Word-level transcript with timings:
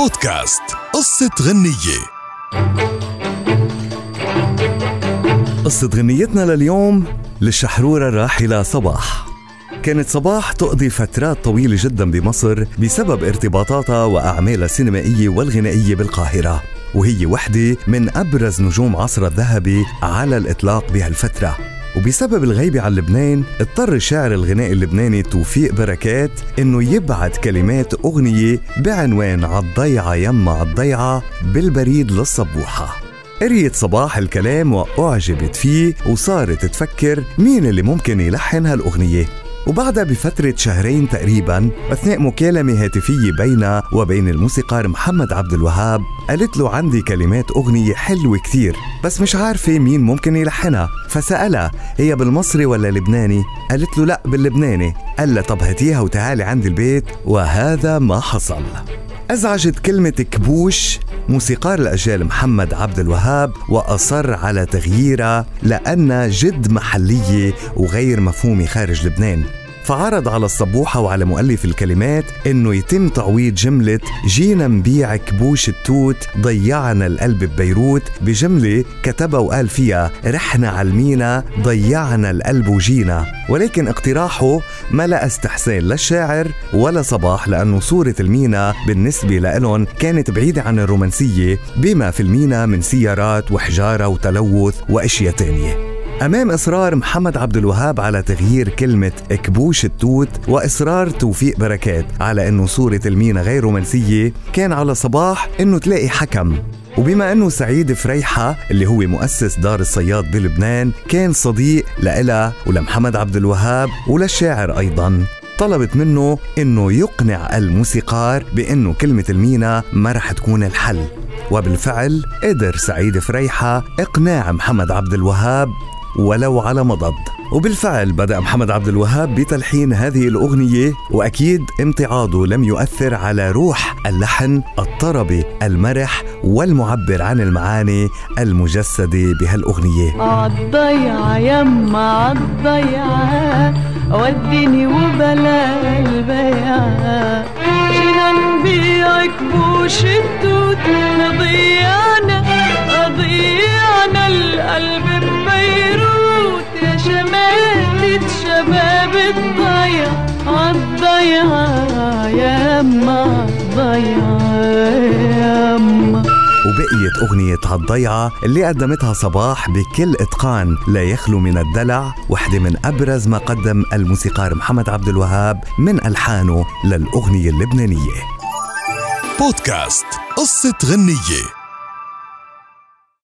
بودكاست 0.00 0.62
قصة 0.92 1.30
غنية. 1.42 2.00
قصة 5.64 5.90
غنيتنا 5.94 6.40
لليوم 6.40 7.04
للشحرورة 7.40 8.08
الراحلة 8.08 8.62
صباح. 8.62 9.26
كانت 9.82 10.08
صباح 10.08 10.52
تقضي 10.52 10.90
فترات 10.90 11.44
طويلة 11.44 11.76
جدا 11.80 12.10
بمصر 12.10 12.64
بسبب 12.78 13.24
ارتباطاتها 13.24 14.04
وأعمالها 14.04 14.64
السينمائية 14.64 15.28
والغنائية 15.28 15.94
بالقاهرة 15.94 16.62
وهي 16.94 17.26
وحدة 17.26 17.76
من 17.86 18.16
أبرز 18.16 18.60
نجوم 18.62 18.96
عصر 18.96 19.26
الذهبي 19.26 19.84
على 20.02 20.36
الإطلاق 20.36 20.92
بهالفترة. 20.92 21.79
وبسبب 21.96 22.44
الغيبة 22.44 22.80
عن 22.80 22.94
لبنان 22.94 23.44
اضطر 23.60 23.92
الشاعر 23.92 24.32
الغنائي 24.34 24.72
اللبناني 24.72 25.22
توفيق 25.22 25.74
بركات 25.74 26.30
إنه 26.58 26.94
يبعت 26.94 27.36
كلمات 27.36 27.94
أغنية 28.04 28.60
بعنوان 28.76 29.44
عالضيعة 29.44 30.14
يما 30.14 30.52
عالضيعة 30.52 31.22
بالبريد 31.42 32.12
للصبوحة. 32.12 32.96
قريت 33.42 33.76
صباح 33.76 34.18
الكلام 34.18 34.72
وأعجبت 34.72 35.56
فيه 35.56 35.94
وصارت 36.06 36.64
تفكر 36.64 37.24
مين 37.38 37.66
اللي 37.66 37.82
ممكن 37.82 38.20
يلحن 38.20 38.66
هالأغنية. 38.66 39.26
وبعدها 39.66 40.04
بفترة 40.04 40.54
شهرين 40.56 41.08
تقريبا 41.08 41.70
أثناء 41.92 42.18
مكالمة 42.18 42.84
هاتفية 42.84 43.32
بينها 43.38 43.82
وبين 43.92 44.28
الموسيقار 44.28 44.88
محمد 44.88 45.32
عبد 45.32 45.52
الوهاب 45.52 46.00
قالت 46.28 46.56
له 46.56 46.70
عندي 46.70 47.02
كلمات 47.02 47.50
أغنية 47.50 47.94
حلوة 47.94 48.38
كتير 48.38 48.76
بس 49.04 49.20
مش 49.20 49.36
عارفة 49.36 49.78
مين 49.78 50.00
ممكن 50.00 50.36
يلحنها. 50.36 50.88
فسألها 51.08 51.70
هي 51.96 52.16
بالمصري 52.16 52.66
ولا 52.66 52.90
لبناني؟ 52.90 53.44
قالت 53.70 53.98
له 53.98 54.06
لا 54.06 54.22
باللبناني. 54.24 54.94
قال 55.18 55.34
لها 55.34 55.42
طب 55.42 55.62
هاتيها 55.62 56.00
وتعالي 56.00 56.42
عندي 56.42 56.68
البيت. 56.68 57.04
وهذا 57.24 57.98
ما 57.98 58.20
حصل. 58.20 58.62
أزعجت 59.30 59.78
كلمة 59.78 60.10
كبوش 60.10 60.98
موسيقار 61.28 61.78
الأجيال 61.78 62.24
محمد 62.24 62.74
عبد 62.74 62.98
الوهاب 62.98 63.52
وأصر 63.68 64.34
على 64.34 64.66
تغييرها 64.66 65.46
لأنها 65.62 66.28
جد 66.28 66.72
محلية 66.72 67.54
وغير 67.76 68.20
مفهومة 68.20 68.66
خارج 68.66 69.06
لبنان. 69.06 69.42
فعرض 69.84 70.28
على 70.28 70.44
الصبوحة 70.46 71.00
وعلى 71.00 71.24
مؤلف 71.24 71.64
الكلمات 71.64 72.24
إنه 72.46 72.74
يتم 72.74 73.08
تعويض 73.08 73.54
جملة 73.54 73.98
جينا 74.26 74.66
نبيع 74.66 75.16
كبوش 75.16 75.68
التوت 75.68 76.16
ضيعنا 76.40 77.06
القلب 77.06 77.44
ببيروت 77.44 78.02
بجملة 78.20 78.84
كتبها 79.02 79.40
وقال 79.40 79.68
فيها 79.68 80.10
رحنا 80.26 80.68
على 80.68 80.88
المينا 80.88 81.44
ضيعنا 81.62 82.30
القلب 82.30 82.68
وجينا 82.68 83.26
ولكن 83.48 83.88
اقتراحه 83.88 84.58
ما 84.90 85.06
لقى 85.06 85.26
استحسان 85.26 85.82
للشاعر 85.82 86.48
ولا 86.74 87.02
صباح 87.02 87.48
لأنه 87.48 87.80
صورة 87.80 88.14
المينا 88.20 88.74
بالنسبة 88.86 89.38
لهم 89.38 89.86
كانت 89.98 90.30
بعيدة 90.30 90.62
عن 90.62 90.78
الرومانسية 90.78 91.58
بما 91.76 92.10
في 92.10 92.20
المينا 92.20 92.66
من 92.66 92.82
سيارات 92.82 93.52
وحجارة 93.52 94.08
وتلوث 94.08 94.74
وأشياء 94.88 95.34
تانية. 95.34 95.89
أمام 96.22 96.50
إصرار 96.50 96.94
محمد 96.94 97.36
عبد 97.36 97.56
الوهاب 97.56 98.00
على 98.00 98.22
تغيير 98.22 98.68
كلمة 98.68 99.12
كبوش 99.30 99.84
التوت 99.84 100.48
وإصرار 100.48 101.10
توفيق 101.10 101.58
بركات 101.58 102.04
على 102.20 102.48
أنه 102.48 102.66
صورة 102.66 103.00
المينا 103.06 103.42
غير 103.42 103.62
رومانسية 103.62 104.32
كان 104.52 104.72
على 104.72 104.94
صباح 104.94 105.48
أنه 105.60 105.78
تلاقي 105.78 106.08
حكم. 106.08 106.58
وبما 106.98 107.32
إنه 107.32 107.48
سعيد 107.48 107.92
فريحة 107.92 108.56
اللي 108.70 108.86
هو 108.86 108.96
مؤسس 108.96 109.58
دار 109.58 109.80
الصياد 109.80 110.30
بلبنان 110.30 110.92
كان 111.08 111.32
صديق 111.32 111.84
لإلها 111.98 112.52
ولمحمد 112.66 113.16
عبد 113.16 113.36
الوهاب 113.36 113.88
وللشاعر 114.08 114.78
أيضا. 114.78 115.24
طلبت 115.58 115.96
منه 115.96 116.38
إنه 116.58 116.92
يقنع 116.92 117.56
الموسيقار 117.56 118.44
بإنه 118.54 118.92
كلمة 118.92 119.24
المينا 119.28 119.82
ما 119.92 120.12
رح 120.12 120.32
تكون 120.32 120.64
الحل. 120.64 121.04
وبالفعل 121.50 122.24
قدر 122.42 122.76
سعيد 122.76 123.18
فريحة 123.18 123.84
إقناع 124.00 124.52
محمد 124.52 124.90
عبد 124.90 125.14
الوهاب 125.14 125.68
ولو 126.18 126.60
على 126.60 126.84
مضض. 126.84 127.14
وبالفعل 127.52 128.12
بدأ 128.12 128.40
محمد 128.40 128.70
عبد 128.70 128.88
الوهاب 128.88 129.34
بتلحين 129.34 129.92
هذه 129.92 130.28
الأغنية 130.28 130.92
وأكيد 131.10 131.60
امتعاضه 131.80 132.46
لم 132.46 132.64
يؤثر 132.64 133.14
على 133.14 133.50
روح 133.50 133.96
اللحن 134.06 134.62
الطربي 134.78 135.44
المرح 135.62 136.22
والمعبر 136.44 137.22
عن 137.22 137.40
المعاني 137.40 138.08
المجسدة 138.38 139.34
بهالأغنية. 139.40 140.22
عالضيعة 140.22 141.38
يما 141.38 141.98
عالضيعة 141.98 143.74
وديني 144.12 144.86
وبلا 144.86 145.98
البيعة 145.98 147.44
جينا 147.92 148.32
نبيع 148.32 149.26
كبوش 149.26 150.04
التوت 150.04 150.86
ضيعنا 151.38 152.42
ضيعنا 153.16 154.26
القلب 154.28 155.19
الضيع 159.38 160.08
عالضيعة 160.46 162.28
يما 162.28 163.46
ضيعة 163.76 164.64
يما 165.40 166.22
وبقيت 166.66 167.16
أغنية 167.22 167.58
هالضيعة 167.66 168.32
اللي 168.44 168.64
قدمتها 168.64 169.12
صباح 169.12 169.70
بكل 169.70 170.14
إتقان 170.20 170.76
لا 170.88 171.02
يخلو 171.02 171.38
من 171.38 171.58
الدلع 171.58 172.14
وحدة 172.28 172.58
من 172.58 172.76
أبرز 172.84 173.28
ما 173.28 173.38
قدم 173.38 173.84
الموسيقار 173.92 174.54
محمد 174.54 174.88
عبد 174.88 175.08
الوهاب 175.08 175.64
من 175.78 176.06
ألحانه 176.06 176.64
للأغنية 176.84 177.50
اللبنانية. 177.50 178.22
بودكاست 179.40 180.06
قصة 180.36 180.74
غنية. 180.84 181.59